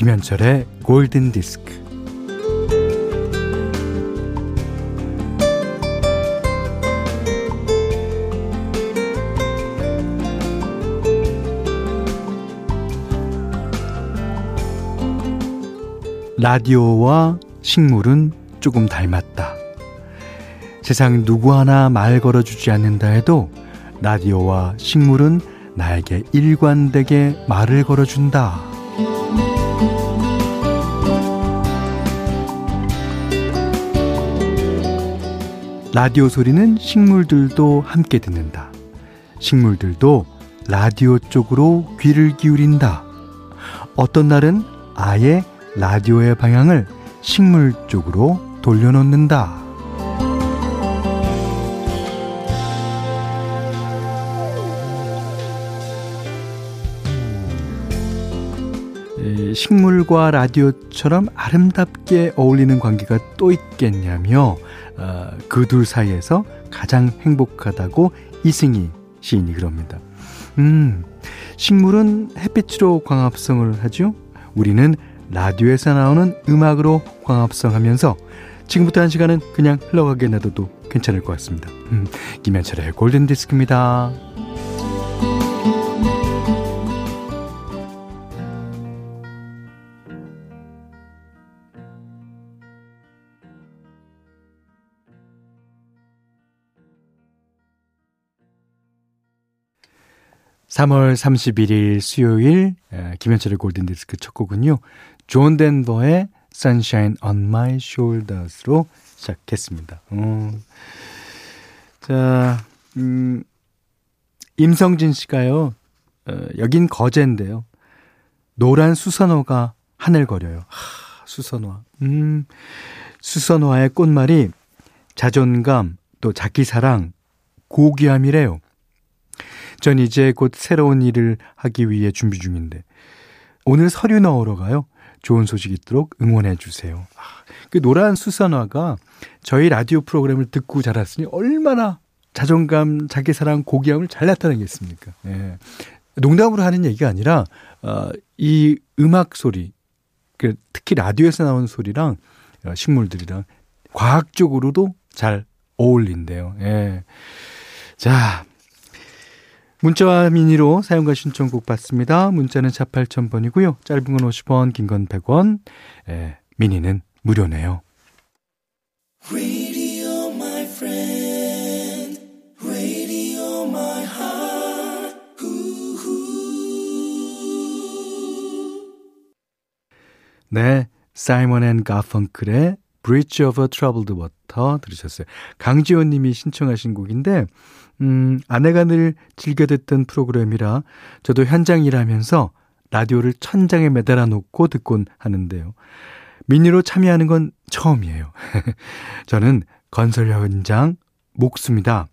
김현철의 0.00 0.64
골든 0.82 1.30
디스크. 1.30 1.78
라디오와 16.38 17.38
식물은 17.60 18.32
조금 18.60 18.86
닮았다. 18.86 19.52
세상 20.80 21.26
누구 21.26 21.52
하나 21.52 21.90
말 21.90 22.20
걸어주지 22.20 22.70
않는다 22.70 23.08
해도 23.08 23.50
라디오와 24.00 24.76
식물은 24.78 25.42
나에게 25.74 26.22
일관되게 26.32 27.44
말을 27.50 27.84
걸어준다. 27.84 28.69
라디오 36.02 36.30
소리는 36.30 36.78
식물들도 36.78 37.82
함께 37.86 38.20
듣는다. 38.20 38.72
식물들도 39.38 40.24
라디오 40.66 41.18
쪽으로 41.18 41.94
귀를 42.00 42.38
기울인다. 42.38 43.04
어떤 43.96 44.28
날은 44.28 44.64
아예 44.94 45.44
라디오의 45.76 46.36
방향을 46.36 46.86
식물 47.20 47.74
쪽으로 47.86 48.40
돌려놓는다. 48.62 49.59
식물과 59.60 60.30
라디오처럼 60.30 61.28
아름답게 61.34 62.32
어울리는 62.36 62.80
관계가 62.80 63.18
또 63.36 63.52
있겠냐며 63.52 64.56
어, 64.96 65.30
그둘 65.48 65.84
사이에서 65.84 66.44
가장 66.70 67.10
행복하다고 67.20 68.12
이승희 68.42 68.88
시인이 69.20 69.52
그럽니다. 69.52 69.98
음, 70.56 71.04
식물은 71.58 72.30
햇빛으로 72.38 73.00
광합성을 73.00 73.84
하죠. 73.84 74.14
우리는 74.54 74.94
라디오에서 75.30 75.92
나오는 75.92 76.34
음악으로 76.48 77.02
광합성하면서 77.24 78.16
지금부터 78.66 79.02
한 79.02 79.10
시간은 79.10 79.40
그냥 79.52 79.78
흘러가게 79.90 80.28
놔둬도 80.28 80.70
괜찮을 80.90 81.20
것 81.20 81.32
같습니다. 81.32 81.68
음, 81.92 82.06
김현철의 82.42 82.92
골든 82.92 83.26
디스크입니다. 83.26 84.10
3월 100.70 101.14
31일 101.14 102.00
수요일 102.00 102.76
김현철의 103.18 103.58
골든디스크 103.58 104.16
첫 104.18 104.32
곡은요. 104.34 104.78
존 105.26 105.56
덴버의 105.56 106.28
Sunshine 106.54 107.16
on 107.22 107.44
My 107.44 107.74
Shoulders로 107.74 108.86
시작했습니다. 109.16 110.00
어. 110.10 110.52
자, 112.00 112.64
음, 112.96 113.42
임성진 114.56 115.12
씨가요. 115.12 115.74
어, 116.26 116.48
여긴 116.58 116.88
거제인데요. 116.88 117.64
노란 118.54 118.94
수선화가 118.94 119.74
하늘거려요. 119.96 120.64
하, 120.68 121.26
수선화. 121.26 121.82
음, 122.02 122.46
수선화의 123.20 123.90
꽃말이 123.90 124.50
자존감, 125.14 125.96
또 126.20 126.32
자기 126.32 126.64
사랑, 126.64 127.12
고귀함이래요. 127.68 128.60
전 129.80 129.98
이제 129.98 130.32
곧 130.32 130.52
새로운 130.54 131.02
일을 131.02 131.38
하기 131.56 131.90
위해 131.90 132.10
준비 132.10 132.38
중인데 132.38 132.84
오늘 133.64 133.90
서류 133.90 134.20
넣으러 134.20 134.56
가요. 134.56 134.86
좋은 135.22 135.44
소식 135.44 135.72
있도록 135.72 136.14
응원해 136.22 136.56
주세요. 136.56 137.06
아, 137.16 137.20
그 137.70 137.80
노란 137.80 138.14
수선화가 138.14 138.96
저희 139.42 139.68
라디오 139.68 140.00
프로그램을 140.00 140.46
듣고 140.46 140.82
자랐으니 140.82 141.26
얼마나 141.30 142.00
자존감, 142.32 143.08
자기사랑, 143.08 143.64
고귀함을 143.64 144.08
잘 144.08 144.26
나타내겠습니까? 144.28 145.12
예. 145.26 145.58
농담으로 146.16 146.62
하는 146.62 146.84
얘기가 146.84 147.08
아니라 147.08 147.44
어, 147.82 148.08
이 148.38 148.78
음악 148.98 149.36
소리, 149.36 149.72
그 150.38 150.54
특히 150.72 150.94
라디오에서 150.94 151.44
나오는 151.44 151.66
소리랑 151.66 152.16
어, 152.66 152.74
식물들이랑 152.74 153.44
과학적으로도 153.92 154.94
잘 155.12 155.44
어울린대요. 155.76 156.56
예. 156.60 157.04
자, 157.96 158.44
문자와 159.82 160.28
미니로 160.30 160.82
사용과 160.82 161.14
신청곡 161.14 161.64
받습니다. 161.64 162.30
문자는 162.30 162.70
4 162.70 162.84
8000번이고요. 162.84 163.82
짧은 163.84 164.04
건 164.04 164.16
50원, 164.18 164.72
긴 164.74 164.86
건 164.86 165.06
100원. 165.06 165.60
예, 166.08 166.38
미니는 166.58 167.00
무료네요. 167.22 167.80
네, 180.48 180.88
사이먼 181.14 181.62
앤 181.62 181.84
가펑클의 181.84 182.76
Bridge 183.02 183.44
over 183.44 183.68
Troubled 183.68 184.12
Water 184.12 184.78
들으셨어요. 184.82 185.26
강지원 185.58 186.10
님이 186.10 186.32
신청하신 186.32 186.94
곡인데 186.94 187.46
음, 188.00 188.40
아내가 188.48 188.84
늘 188.84 189.14
즐겨 189.36 189.66
듣던 189.66 190.06
프로그램이라 190.06 190.82
저도 191.22 191.44
현장 191.44 191.84
일하면서 191.84 192.50
라디오를 192.90 193.34
천장에 193.34 193.88
매달아 193.88 194.26
놓고 194.26 194.68
듣곤 194.68 195.06
하는데요. 195.18 195.74
미니로 196.46 196.82
참여하는 196.82 197.26
건 197.26 197.52
처음이에요. 197.70 198.32
저는 199.26 199.62
건설 199.90 200.30
현장 200.30 200.96
목수입니다. 201.34 202.08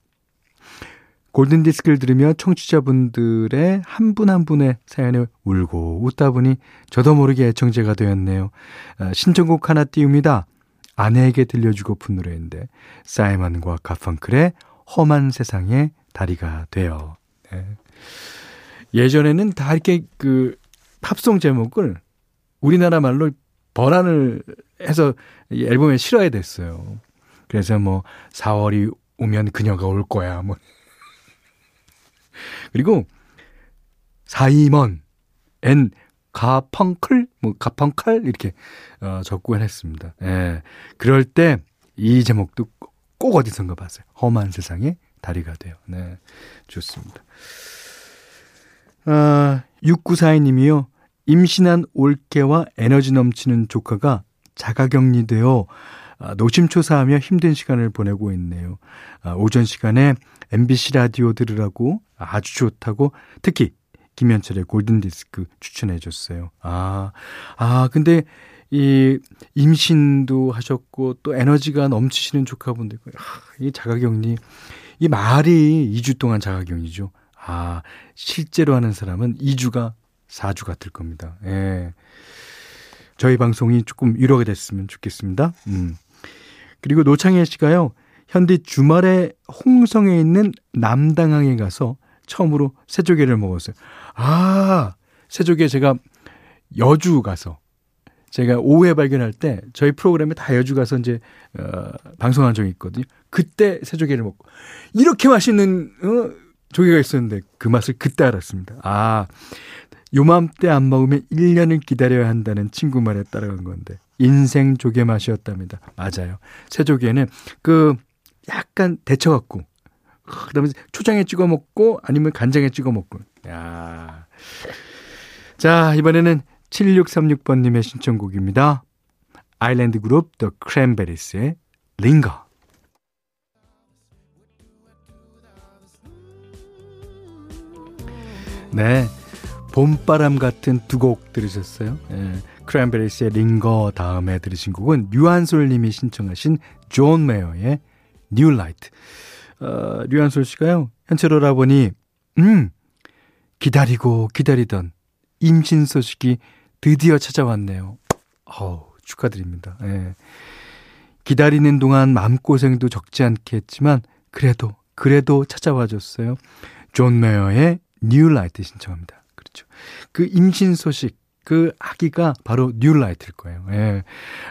골든디스크를 1.31 2.00
들으며 2.00 2.34
청취자분들의 2.34 3.81
한 3.86 4.16
분한 4.16 4.36
한 4.36 4.46
분의 4.46 4.78
사연에 4.88 5.25
울고 5.44 6.04
웃다 6.04 6.31
보니 6.31 6.56
저도 6.90 7.14
모르게 7.14 7.48
애청자가 7.48 7.94
되었네요. 7.94 8.50
아, 8.98 9.14
신청곡 9.14 9.69
하나 9.69 9.84
띄웁니다. 9.84 10.48
아내에게 10.97 11.46
들려주고픈 11.46 12.16
노래인데 12.16 12.68
사이먼과 13.06 13.78
가펑클의 13.84 14.53
험한 14.97 15.31
세상의 15.31 15.91
다리가 16.12 16.66
되어. 16.72 17.16
네. 17.52 17.66
예전에는 18.94 19.52
다 19.52 19.74
이렇게 19.74 20.02
그 20.18 20.57
팝송 21.02 21.40
제목을 21.40 21.96
우리나라 22.59 23.00
말로 23.00 23.30
번안을 23.74 24.41
해서 24.81 25.13
이 25.52 25.66
앨범에 25.66 25.97
실어야 25.97 26.30
됐어요. 26.30 27.00
그래서 27.47 27.78
뭐 27.78 28.03
4월이 28.31 28.91
오면 29.18 29.52
그녀가 29.52 29.86
올 29.86 30.03
거야. 30.03 30.41
뭐 30.41 30.57
그리고 32.74 33.06
사이먼 34.25 35.02
앤 35.62 35.92
가펑클 36.31 37.27
뭐 37.41 37.53
가펑칼 37.57 38.24
이렇게 38.25 38.53
어 39.01 39.21
적고 39.24 39.57
했습니다. 39.57 40.13
예. 40.21 40.62
그럴 40.97 41.24
때 41.24 41.57
이 41.97 42.24
제목도 42.24 42.68
꼭 43.18 43.35
어디선가 43.35 43.75
봤어요. 43.75 44.06
험한 44.21 44.51
세상에 44.51 44.97
다리가 45.21 45.53
되어. 45.56 45.75
네. 45.85 46.18
좋습니다. 46.68 47.24
아, 49.06 49.63
6942님이요. 49.83 50.85
임신한 51.25 51.85
올케와 51.94 52.65
에너지 52.77 53.12
넘치는 53.12 53.68
조카가 53.68 54.23
자가격리되어 54.56 55.65
아, 56.19 56.33
노심초사하며 56.35 57.18
힘든 57.18 57.53
시간을 57.53 57.89
보내고 57.89 58.31
있네요. 58.33 58.77
아, 59.21 59.33
오전 59.33 59.65
시간에 59.65 60.13
MBC 60.51 60.94
라디오 60.94 61.33
들으라고 61.33 62.01
아주 62.15 62.56
좋다고 62.56 63.12
특히 63.41 63.73
김현철의 64.18 64.66
골든디스크 64.66 65.46
추천해 65.62 66.00
줬어요. 66.00 66.50
아, 66.60 67.12
아, 67.56 67.88
근데 67.92 68.24
이 68.69 69.18
임신도 69.56 70.52
하셨고 70.52 71.16
또 71.24 71.34
에너지가 71.34 71.88
넘치시는 71.88 72.46
조카분들 72.46 73.00
아, 73.16 73.19
이 73.62 73.72
자가격리 73.72 74.36
이 75.00 75.08
말이 75.08 75.94
2주 75.96 76.19
동안 76.19 76.42
자가격리죠. 76.42 77.12
아 77.46 77.81
실제로 78.16 78.75
하는 78.75 78.92
사람은 78.92 79.38
2주가 79.38 79.94
4주 80.28 80.66
같을 80.66 80.92
겁니다. 80.92 81.38
예. 81.46 81.94
저희 83.16 83.38
방송이 83.38 83.84
조금 83.84 84.16
위로가 84.18 84.44
됐으면 84.44 84.90
좋겠습니다. 84.90 85.54
음. 85.68 85.96
그리고 86.81 87.04
노창혜 87.04 87.46
씨가요. 87.46 87.94
현대 88.28 88.58
주말에 88.58 89.31
홍성에 89.64 90.19
있는 90.19 90.52
남당항에 90.74 91.56
가서 91.56 91.96
처음으로 92.25 92.74
새조개를 92.88 93.38
먹었어요. 93.38 93.75
아, 94.18 94.96
새조개 95.30 95.68
제가 95.68 95.96
여주 96.78 97.22
가서 97.22 97.60
제가 98.31 98.58
오후에 98.58 98.94
발견할 98.94 99.31
때 99.31 99.62
저희 99.74 99.92
프로그램에 99.92 100.34
다 100.34 100.56
여주 100.56 100.75
가서 100.75 100.98
이제 100.98 101.19
어, 101.58 101.92
방송한 102.19 102.54
적이 102.54 102.69
있거든요. 102.72 103.06
그때 103.30 103.80
새조개를 103.84 104.24
먹고 104.24 104.46
이렇게 104.94 105.30
맛있는 105.30 105.92
어, 106.04 106.31
조개가 106.74 106.98
있었는데 107.00 107.42
그 107.58 107.69
맛을 107.69 107.96
그때 107.98 108.25
알았습니다. 108.25 108.75
아 108.84 109.28
요맘때 110.14 110.68
안 110.69 110.90
먹으면 110.90 111.22
1년을 111.31 111.86
기다려야 111.86 112.28
한다는 112.28 112.69
친구 112.72 113.02
말에 113.02 113.24
따라간 113.24 113.64
건데 113.64 114.00
인생 114.18 114.75
조개 114.78 115.04
맛이었답니다. 115.04 115.80
맞아요. 115.96 116.38
새조개는 116.69 117.28
그 117.62 117.96
약간 118.50 118.98
데쳐갖고 119.06 119.62
그다음에 120.27 120.69
초장에 120.91 121.24
찍어 121.24 121.47
먹고 121.47 122.00
아니면 122.03 122.31
간장에 122.31 122.69
찍어 122.69 122.91
먹고. 122.91 123.19
야. 123.47 124.27
자, 125.57 125.95
이번에는 125.95 126.41
7636번 126.69 127.62
님의 127.62 127.81
신청곡입니다. 127.83 128.83
아일랜드 129.59 130.00
그룹 130.00 130.38
The 130.38 130.51
Cranberries의 130.69 131.56
링거. 131.97 132.45
네. 138.71 139.07
봄바람 139.71 140.39
같은 140.39 140.80
두 140.88 140.97
곡 140.97 141.33
들으셨어요? 141.33 141.97
예. 142.12 142.33
크랜베리스의 142.65 143.30
Linger 143.30 143.92
다음에 143.95 144.39
들으신 144.39 144.73
곡은 144.73 145.09
류한솔 145.12 145.69
님이 145.69 145.91
신청하신 145.91 146.57
존 146.89 147.25
메이어의 147.27 147.80
New 148.31 148.50
Light. 148.51 148.89
어, 149.59 150.04
류한솔 150.07 150.45
씨가요. 150.45 150.92
현철 151.07 151.33
오라버니 151.33 151.92
음. 152.39 152.69
기다리고 153.59 154.27
기다리던 154.33 154.92
임신 155.39 155.86
소식이 155.86 156.38
드디어 156.81 157.18
찾아왔네요. 157.18 157.98
어우, 158.45 158.83
축하드립니다. 159.04 159.77
예. 159.83 160.15
기다리는 161.24 161.80
동안 161.80 162.13
마음고생도 162.13 162.89
적지 162.89 163.24
않게 163.24 163.57
했지만 163.57 164.01
그래도 164.31 164.75
그래도 164.95 165.44
찾아와 165.45 165.88
줬어요. 165.88 166.36
존 166.94 167.19
메이어의 167.19 167.80
New 168.01 168.30
Light 168.30 168.63
신청합니다. 168.63 169.24
그렇죠. 169.36 169.65
그 170.12 170.27
임신 170.31 170.75
소식 170.75 171.18
그 171.44 171.71
아기가 171.80 172.33
바로 172.44 172.71
New 172.75 172.94
Light일 172.94 173.33
거예요. 173.33 173.65
예. 173.71 174.04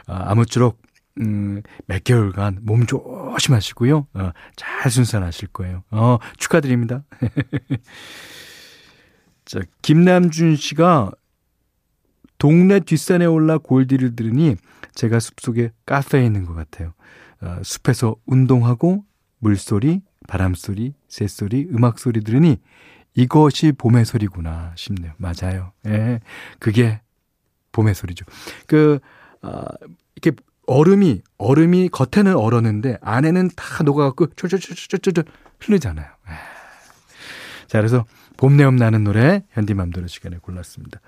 아, 0.06 0.31
아무쪼록 0.31 0.81
음, 1.21 1.63
몇 1.87 2.05
개월간 2.05 2.61
몸 2.63 2.87
조심하시고요. 2.87 4.07
어, 4.15 4.31
잘 4.57 4.91
순산하실 4.91 5.49
거예요. 5.49 5.83
어, 5.91 6.19
축하드립니다. 6.37 7.05
자, 9.45 9.61
김남준 9.83 10.57
씨가 10.57 11.13
동네 12.39 12.81
뒷산에 12.81 13.25
올라 13.25 13.59
골디를 13.59 14.17
들으니 14.17 14.57
제가 14.95 15.21
숲속에 15.21 15.71
카페에 15.87 16.25
있는 16.25 16.45
것 16.45 16.55
같아요. 16.55 16.93
어, 17.41 17.59
숲에서 17.63 18.17
운동하고 18.27 19.05
물소리, 19.39 20.03
바람소리, 20.29 20.95
새소리, 21.09 21.69
음악소리 21.71 22.23
들으니 22.23 22.59
이것이 23.15 23.73
봄의 23.73 24.05
소리구나 24.05 24.75
싶네요. 24.77 25.13
맞아요. 25.17 25.73
예. 25.87 26.21
그게 26.59 27.01
봄의 27.73 27.95
소리죠. 27.95 28.27
그, 28.67 28.99
어, 29.43 29.63
이렇게 30.15 30.37
얼음이, 30.67 31.23
얼음이 31.39 31.89
겉에는 31.91 32.37
얼었는데 32.37 32.99
안에는 33.01 33.51
다 33.57 33.83
녹아갖고 33.85 34.35
쫄쫄쫄쫄쫄쫄 34.35 35.25
흐르잖아요. 35.61 36.07
예. 36.07 36.33
자, 37.67 37.79
그래서 37.79 38.05
봄내음 38.37 38.77
나는 38.77 39.05
노래 39.05 39.45
현디맘대로 39.51 40.07
시간에 40.09 40.39
골랐습니다. 40.39 41.01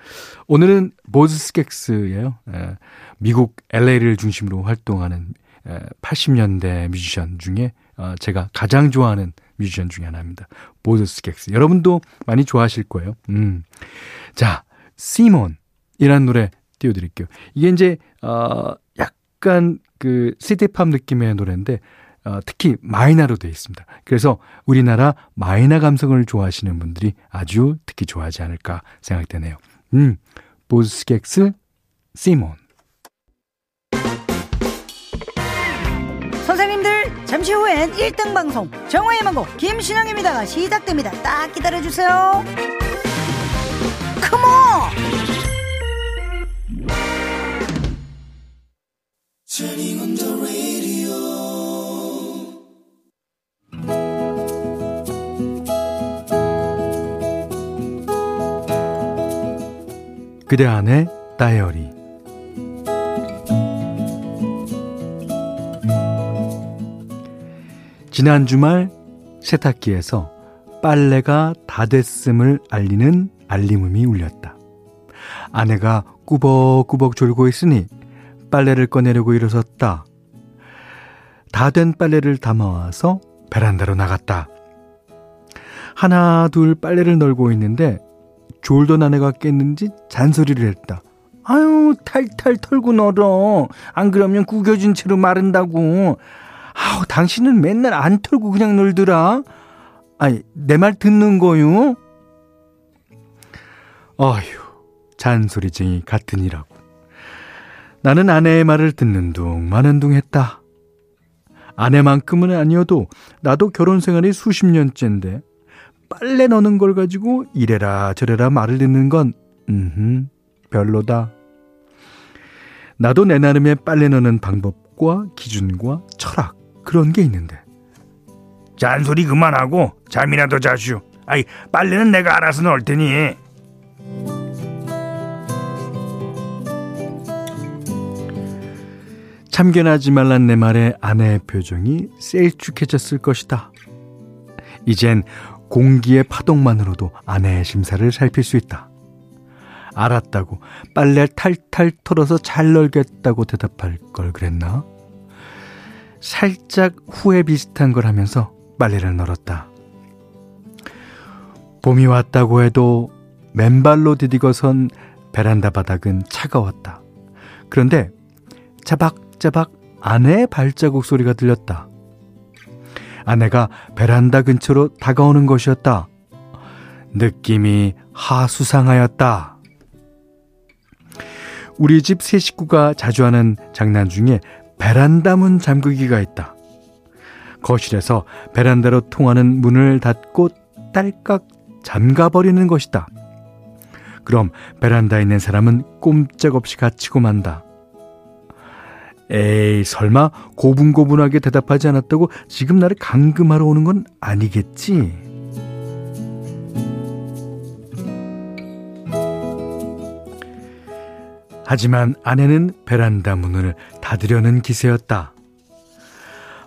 오늘은 0.47 0.93
보즈스객스예요. 1.13 2.39
예. 2.55 2.77
미국 3.19 3.57
LA를 3.71 4.17
중심으로 4.17 4.63
활동하는 4.63 5.35
80년대 6.03 6.89
뮤지션 6.89 7.39
중에 7.39 7.73
어, 7.97 8.15
제가 8.19 8.49
가장 8.55 8.91
좋아하는 8.91 9.33
뮤지션 9.57 9.89
중에 9.89 10.05
하나입니다. 10.05 10.47
보즈스객스. 10.83 11.51
여러분도 11.51 12.01
많이 12.27 12.45
좋아하실 12.45 12.85
거예요. 12.85 13.17
음. 13.29 13.65
자, 14.35 14.63
시몬이라는 14.97 16.27
노래 16.27 16.51
띄워드릴게요. 16.79 17.27
이게 17.55 17.69
이제 17.69 17.97
어, 18.23 18.75
약 18.99 19.15
간 19.41 19.79
그 19.99 20.35
시티팝 20.39 20.89
느낌의 20.89 21.35
노래인데 21.35 21.81
어, 22.25 22.41
특히 22.45 22.77
마이너로 22.81 23.37
되어 23.37 23.51
있습니다. 23.51 23.85
그래서 24.05 24.39
우리나라 24.67 25.15
마이너 25.35 25.81
감성을 25.81 26.25
좋아하시는 26.25 26.79
분들이 26.79 27.15
아주 27.31 27.77
특히 27.87 28.07
좋아하지 28.07 28.43
않을까 28.43 28.83
생각되네요. 29.03 29.57
음, 29.95 30.17
보스객스 30.69 31.53
시몬. 32.15 32.55
선생님들 36.47 37.27
잠시 37.27 37.53
후엔 37.53 37.93
1등 37.93 38.35
방송 38.35 38.71
정화의 38.89 39.23
망곡 39.23 39.57
김신영입니다가 39.57 40.45
시작됩니다. 40.45 41.11
딱 41.23 41.53
기다려주세요. 41.53 42.45
컴온! 44.23 45.38
그대 60.47 60.65
안의 60.65 61.09
다이어리 61.37 61.91
지난 68.13 68.47
주말 68.47 68.93
세탁기에서 69.43 70.31
빨래가 70.83 71.53
다 71.67 71.85
됐음을 71.87 72.61
알리는 72.71 73.29
알림음이 73.49 74.05
울렸다. 74.05 74.57
아내가 75.51 76.05
꾸벅꾸벅 76.27 77.17
졸고 77.17 77.49
있으니 77.49 77.87
빨래를 78.51 78.87
꺼내려고 78.87 79.35
일어섰다. 79.35 80.05
다 81.53 81.71
된 81.71 81.95
빨래를 81.97 82.37
담아와서 82.39 83.21
베란다로 83.51 83.95
나갔다. 83.95 84.49
하나, 85.95 86.49
둘 86.53 86.75
빨래를 86.75 87.19
널고 87.19 87.51
있는데 87.53 87.99
졸던 88.63 89.03
아내가 89.03 89.33
깼는지 89.33 89.89
잔소리를 90.11 90.67
했다. 90.69 91.01
아유, 91.45 91.95
탈탈 92.05 92.59
털고 92.59 92.93
널어. 92.93 93.69
안 93.95 94.11
그러면 94.11 94.45
구겨진 94.45 94.93
채로 94.95 95.17
마른다고. 95.17 96.19
아우, 96.75 97.05
당신은 97.09 97.61
맨날 97.61 97.95
안 97.95 98.19
털고 98.21 98.51
그냥 98.51 98.77
놀더라. 98.77 99.43
아니, 100.19 100.43
내 100.53 100.77
말 100.77 100.95
듣는 100.95 101.39
거요? 101.39 101.95
어휴, 104.19 104.43
잔소리쟁이 105.17 106.03
같으니라고. 106.05 106.68
나는 108.03 108.31
아내의 108.31 108.65
말을 108.65 108.93
듣는 108.93 109.33
둥, 109.33 109.69
마는 109.69 110.01
둥 110.01 110.13
했다. 110.13 110.63
아내만큼은 111.77 112.57
아니어도 112.57 113.09
나도 113.41 113.71
결혼 113.71 114.01
생활이 114.01 114.33
수십 114.33 114.67
년째인데 114.67 115.43
빨래 116.09 116.47
넣는 116.47 116.79
걸 116.79 116.95
가지고 116.95 117.45
이래라 117.55 118.15
저래라 118.15 118.51
말을 118.51 118.79
듣는 118.79 119.09
건, 119.09 119.33
음, 119.69 120.29
별로다. 120.71 121.33
나도 122.97 123.25
내 123.27 123.39
나름의 123.39 123.77
빨래 123.85 124.09
넣는 124.09 124.41
방법과 124.41 125.27
기준과 125.37 126.03
철학, 126.17 126.57
그런 126.85 127.13
게 127.13 127.23
있는데. 127.23 127.61
잔소리 128.77 129.25
그만하고 129.25 129.93
잠이라도 130.09 130.61
자슈. 130.61 131.01
아이, 131.27 131.45
빨래는 131.71 132.11
내가 132.11 132.37
알아서 132.37 132.63
넣을 132.63 132.81
테니. 132.81 133.37
참견하지 139.59 140.13
말란 140.13 140.47
내 140.47 140.55
말에 140.55 140.95
아내의 141.01 141.41
표정이 141.49 142.11
셀쭉해졌을 142.21 143.19
것이다. 143.19 143.73
이젠 144.87 145.25
공기의 145.69 146.23
파동만으로도 146.23 147.11
아내의 147.27 147.65
심사를 147.65 148.13
살필 148.13 148.45
수 148.45 148.57
있다. 148.57 148.89
알았다고 149.97 150.61
빨래 150.95 151.27
탈탈 151.35 151.91
털어서 152.05 152.39
잘 152.39 152.73
널겠다고 152.73 153.47
대답할 153.47 153.99
걸 154.13 154.31
그랬나? 154.33 154.85
살짝 156.21 156.95
후회 157.11 157.43
비슷한 157.43 157.93
걸 157.93 158.07
하면서 158.07 158.53
빨래를 158.79 159.17
널었다. 159.17 159.67
봄이 161.83 162.07
왔다고 162.07 162.63
해도 162.63 163.11
맨발로 163.55 164.15
디디고선 164.15 164.91
베란다 165.33 165.71
바닥은 165.71 166.23
차가웠다. 166.29 167.03
그런데 167.69 168.11
자박 168.85 169.28
자박 169.39 169.71
아내의 170.01 170.47
발자국 170.47 171.05
소리가 171.05 171.33
들렸다. 171.33 171.89
아내가 173.25 173.69
베란다 173.95 174.43
근처로 174.43 174.89
다가오는 174.95 175.47
것이었다. 175.47 176.09
느낌이 177.15 177.95
하수상하였다. 178.13 179.57
우리 181.79 182.03
집 182.03 182.23
세 182.23 182.39
식구가 182.39 182.95
자주 182.95 183.25
하는 183.25 183.57
장난 183.73 184.09
중에 184.09 184.41
베란다 184.79 185.37
문 185.37 185.59
잠그기가 185.59 186.21
있다. 186.21 186.55
거실에서 187.63 188.25
베란다로 188.55 189.03
통하는 189.11 189.61
문을 189.61 190.01
닫고 190.01 190.49
딸깍 190.93 191.49
잠가버리는 191.83 192.67
것이다. 192.67 193.07
그럼 194.25 194.51
베란다에 194.81 195.23
있는 195.23 195.39
사람은 195.39 196.01
꼼짝없이 196.01 196.77
갇히고 196.77 197.21
만다. 197.21 197.65
에이, 199.31 199.85
설마 199.85 200.31
고분고분하게 200.57 201.41
대답하지 201.41 201.89
않았다고 201.89 202.31
지금 202.49 202.79
나를 202.79 202.97
감금하러 202.99 203.65
오는 203.67 203.85
건 203.85 204.05
아니겠지? 204.21 205.13
하지만 211.67 212.15
아내는 212.25 212.71
베란다 212.87 213.37
문을 213.37 213.75
닫으려는 214.01 214.63
기세였다. 214.63 215.35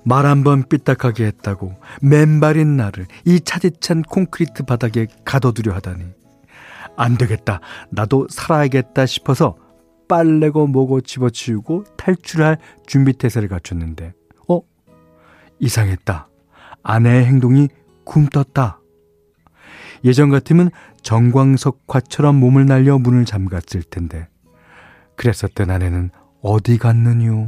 말 0.03 0.25
한 0.25 0.43
번 0.43 0.63
삐딱하게 0.67 1.25
했다고 1.25 1.75
맨발인 2.01 2.75
나를 2.77 3.05
이 3.25 3.39
차디찬 3.39 4.03
콘크리트 4.03 4.63
바닥에 4.63 5.07
가둬두려 5.25 5.73
하다니. 5.73 6.03
안 6.97 7.17
되겠다. 7.17 7.61
나도 7.89 8.27
살아야겠다 8.29 9.05
싶어서 9.05 9.55
빨래고 10.11 10.67
뭐고 10.67 10.99
집어치우고 10.99 11.85
탈출할 11.95 12.57
준비태세를 12.85 13.47
갖췄는데, 13.47 14.11
어? 14.49 14.59
이상했다. 15.59 16.27
아내의 16.83 17.23
행동이 17.23 17.69
굼떴다. 18.03 18.81
예전 20.03 20.29
같으면 20.29 20.69
정광석화처럼 21.01 22.35
몸을 22.35 22.65
날려 22.65 22.99
문을 22.99 23.23
잠갔을 23.23 23.83
텐데, 23.83 24.27
그랬었던 25.15 25.69
아내는 25.69 26.09
어디 26.41 26.77
갔느뇨? 26.77 27.47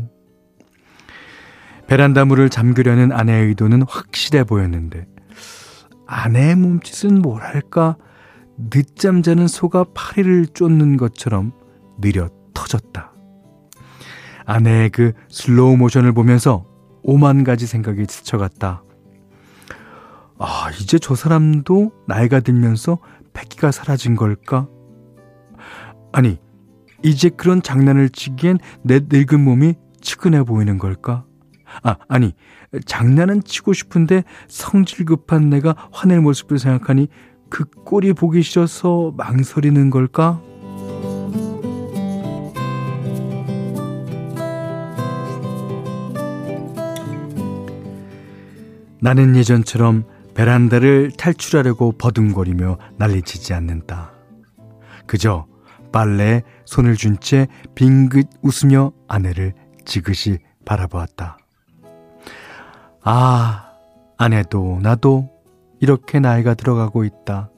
베란다 1.87 2.23
문을 2.23 2.49
잠그려는 2.49 3.11
아내의 3.11 3.47
의도는 3.47 3.81
확실해 3.89 4.45
보였는데 4.45 5.05
아내의 6.07 6.55
몸짓은 6.55 7.21
뭐랄까 7.21 7.97
늦잠 8.69 9.21
자는 9.21 9.49
소가 9.49 9.83
파리를 9.93 10.47
쫓는 10.53 10.95
것처럼 10.95 11.51
느려 11.99 12.29
터졌다. 12.53 13.11
아내의 14.45 14.89
그 14.89 15.13
슬로우 15.29 15.77
모션을 15.77 16.11
보면서 16.13 16.65
오만 17.01 17.43
가지 17.43 17.65
생각이 17.67 18.05
스쳐갔다. 18.07 18.83
아, 20.39 20.69
이제 20.79 20.99
저 20.99 21.15
사람도 21.15 21.91
나이가 22.07 22.39
들면서 22.39 22.99
패기가 23.33 23.71
사라진 23.71 24.15
걸까? 24.15 24.67
아니, 26.11 26.39
이제 27.03 27.29
그런 27.29 27.61
장난을 27.61 28.09
치기엔 28.09 28.59
내 28.83 28.99
늙은 29.09 29.43
몸이 29.43 29.75
측은해 30.01 30.43
보이는 30.43 30.77
걸까? 30.77 31.25
아, 31.81 31.95
아니, 32.07 32.33
장난은 32.85 33.43
치고 33.43 33.73
싶은데 33.73 34.23
성질 34.47 35.05
급한 35.05 35.49
내가 35.49 35.75
화낼 35.91 36.21
모습을 36.21 36.59
생각하니 36.59 37.07
그 37.49 37.65
꼴이 37.65 38.13
보기 38.13 38.41
싫어서 38.41 39.13
망설이는 39.17 39.89
걸까? 39.89 40.41
나는 49.03 49.35
예전처럼 49.35 50.05
베란다를 50.33 51.11
탈출하려고 51.17 51.91
버둥거리며 51.97 52.77
난리치지 52.97 53.53
않는다. 53.53 54.13
그저 55.05 55.45
빨래에 55.91 56.41
손을 56.63 56.95
준 56.95 57.17
채 57.19 57.47
빙긋 57.75 58.29
웃으며 58.41 58.93
아내를 59.09 59.55
지그시 59.83 60.39
바라보았다. 60.63 61.37
아, 63.03 63.73
아내도 64.17 64.79
나도 64.81 65.29
이렇게 65.81 66.21
나이가 66.21 66.53
들어가고 66.53 67.03
있다. 67.03 67.49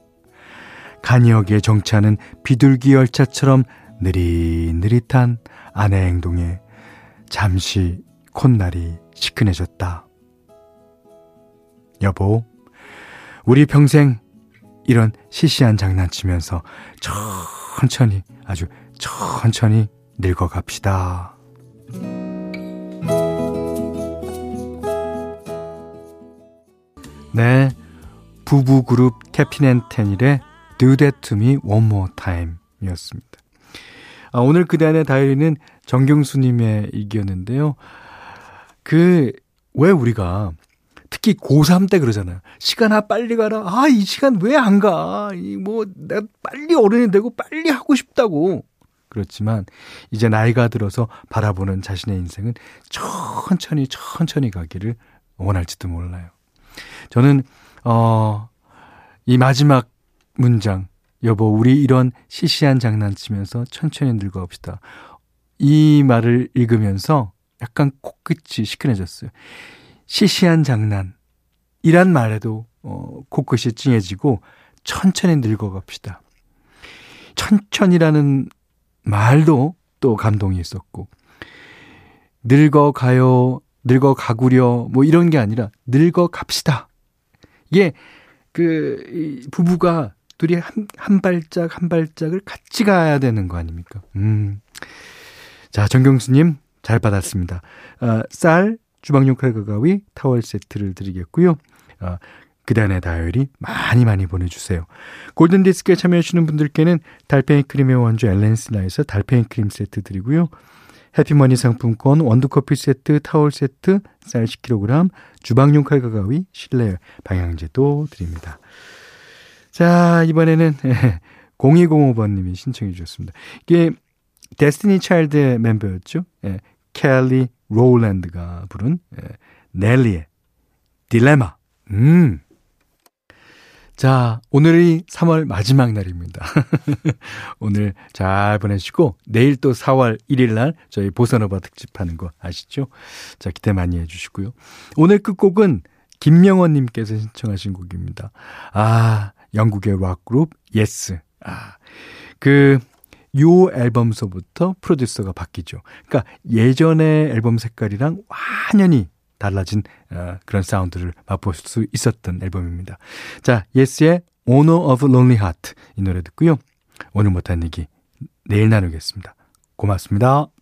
간이역에 1.04 1.60
정차하는 1.60 2.16
비둘기 2.42 2.92
열차처럼 2.92 3.62
느릿느릿한 4.00 5.38
아내 5.72 6.06
행동에 6.06 6.58
잠시 7.30 8.02
콧날이 8.32 8.96
시큰해졌다. 9.14 10.05
여보, 12.02 12.44
우리 13.44 13.66
평생 13.66 14.18
이런 14.84 15.12
시시한 15.30 15.76
장난치면서 15.76 16.62
천천히 17.00 18.22
아주 18.44 18.66
천천히 18.98 19.88
늙어갑시다. 20.18 21.36
네, 27.32 27.68
부부 28.44 28.84
그룹 28.84 29.14
캐피넨텐일의 29.32 30.40
Do 30.78 30.96
That 30.96 31.20
To 31.20 31.36
Me 31.36 31.58
One 31.62 31.86
More 31.86 32.12
Time 32.16 32.54
이었습니다. 32.82 33.28
아, 34.32 34.40
오늘 34.40 34.64
그대안의 34.64 35.04
다이리는 35.04 35.56
정경수님의 35.86 36.90
이기였는데요. 36.92 37.74
그, 38.82 39.32
왜 39.74 39.90
우리가 39.90 40.52
특히 41.26 41.34
고3 41.34 41.90
때 41.90 41.98
그러잖아요. 41.98 42.40
시간 42.60 42.92
아 42.92 43.00
빨리 43.00 43.34
가라. 43.34 43.64
아, 43.66 43.88
이 43.88 44.02
시간 44.02 44.38
왜 44.40 44.56
안 44.56 44.78
가? 44.78 45.30
이 45.34 45.56
뭐, 45.56 45.84
내가 45.96 46.22
빨리 46.40 46.74
어른이 46.76 47.10
되고 47.10 47.34
빨리 47.34 47.68
하고 47.68 47.96
싶다고. 47.96 48.64
그렇지만 49.08 49.64
이제 50.12 50.28
나이가 50.28 50.68
들어서 50.68 51.08
바라보는 51.30 51.82
자신의 51.82 52.18
인생은 52.18 52.54
천천히 52.90 53.88
천천히 53.88 54.50
가기를 54.52 54.94
원할지도 55.36 55.88
몰라요. 55.88 56.28
저는 57.10 57.42
어, 57.82 58.48
이 59.24 59.36
마지막 59.38 59.88
문장 60.34 60.86
여보 61.24 61.48
우리 61.48 61.82
이런 61.82 62.12
시시한 62.28 62.78
장난치면서 62.78 63.64
천천히 63.70 64.12
늙어봅시다. 64.14 64.80
이 65.58 66.04
말을 66.04 66.50
읽으면서 66.54 67.32
약간 67.62 67.90
코끝이 68.00 68.64
시큰해졌어요. 68.64 69.30
시시한 70.06 70.62
장난 70.62 71.14
이란 71.82 72.12
말에도 72.12 72.66
어, 72.82 73.22
코끝이 73.28 73.72
찡해지고 73.72 74.40
천천히 74.84 75.36
늙어갑시다. 75.36 76.20
천천히라는 77.34 78.48
말도 79.02 79.74
또 80.00 80.16
감동이 80.16 80.58
있었고 80.58 81.08
늙어가요, 82.44 83.60
늙어가구려 83.84 84.88
뭐 84.90 85.04
이런 85.04 85.30
게 85.30 85.38
아니라 85.38 85.70
늙어갑시다. 85.86 86.88
이게 87.70 87.92
그 88.52 89.42
부부가 89.50 90.14
둘이 90.38 90.54
한, 90.54 90.86
한 90.96 91.20
발짝 91.20 91.76
한 91.76 91.88
발짝을 91.88 92.40
같이 92.44 92.84
가야 92.84 93.18
되는 93.18 93.48
거 93.48 93.56
아닙니까? 93.56 94.02
음. 94.16 94.60
자, 95.70 95.88
정경수님 95.88 96.56
잘 96.82 96.98
받았습니다. 96.98 97.62
어, 98.00 98.22
쌀, 98.30 98.78
주방용 99.06 99.36
칼과 99.36 99.64
가위, 99.64 100.00
타월 100.14 100.42
세트를 100.42 100.94
드리겠고요. 100.94 101.54
어, 102.00 102.16
그단의 102.64 103.00
다이어리 103.00 103.46
많이 103.60 104.04
많이 104.04 104.26
보내주세요. 104.26 104.84
골든디스크에 105.34 105.94
참여해주시는 105.94 106.44
분들께는 106.44 106.98
달팽이 107.28 107.62
크림의 107.62 107.94
원조 107.94 108.26
엘렌슬라에서 108.26 109.04
달팽이 109.04 109.44
크림 109.44 109.70
세트 109.70 110.02
드리고요. 110.02 110.48
해피머니 111.16 111.54
상품권, 111.54 112.20
원두커피 112.20 112.74
세트, 112.74 113.20
타월 113.20 113.52
세트, 113.52 114.00
쌀 114.22 114.44
10kg, 114.44 115.10
주방용 115.40 115.84
칼과 115.84 116.10
가위, 116.10 116.44
실내 116.50 116.96
방향제도 117.22 118.08
드립니다. 118.10 118.58
자, 119.70 120.24
이번에는 120.24 120.74
0205번님이 121.58 122.56
신청해 122.56 122.92
주셨습니다. 122.92 123.38
이게 123.68 123.92
데스티니 124.58 124.98
차일드의 124.98 125.60
멤버였죠. 125.60 126.24
예, 126.44 126.58
켈리 126.92 127.46
로울랜드가 127.68 128.66
부른 128.68 128.98
예, 129.20 129.28
넬리의 129.72 130.26
딜레마. 131.08 131.56
음. 131.90 132.40
자, 133.96 134.42
오늘이 134.50 135.04
3월 135.10 135.46
마지막 135.46 135.92
날입니다. 135.92 136.44
오늘 137.60 137.94
잘 138.12 138.58
보내시고, 138.58 139.16
내일 139.26 139.56
또 139.56 139.72
4월 139.72 140.18
1일 140.28 140.52
날 140.52 140.74
저희 140.90 141.10
보사노바 141.10 141.60
특집하는 141.60 142.18
거 142.18 142.30
아시죠? 142.38 142.88
자, 143.38 143.50
기대 143.50 143.72
많이 143.72 143.98
해주시고요. 143.98 144.52
오늘 144.96 145.18
끝곡은 145.18 145.80
김명원 146.20 146.74
님께서 146.74 147.16
신청하신 147.16 147.72
곡입니다. 147.72 148.32
아, 148.74 149.32
영국의 149.54 149.96
락 149.98 150.26
그룹, 150.26 150.50
예스. 150.74 151.18
아, 151.42 151.76
그, 152.38 152.78
요 153.40 153.70
앨범서부터 153.72 154.76
프로듀서가 154.80 155.32
바뀌죠. 155.32 155.82
그러니까 156.06 156.30
예전의 156.50 157.30
앨범 157.30 157.58
색깔이랑 157.58 158.22
완전히 158.28 159.08
달라진 159.38 159.82
어, 160.10 160.38
그런 160.44 160.62
사운드를 160.62 161.12
맛볼 161.26 161.54
수 161.54 161.86
있었던 161.92 162.40
앨범입니다. 162.42 162.98
자, 163.42 163.66
예스의 163.74 164.22
Owner 164.46 164.78
of 164.78 165.06
Lonely 165.06 165.36
Heart 165.36 165.74
이 165.96 166.02
노래 166.02 166.22
듣고요. 166.22 166.56
오늘 167.12 167.30
못한 167.30 167.62
얘기 167.62 167.86
내일 168.44 168.68
나누겠습니다. 168.68 169.34
고맙습니다. 169.76 170.55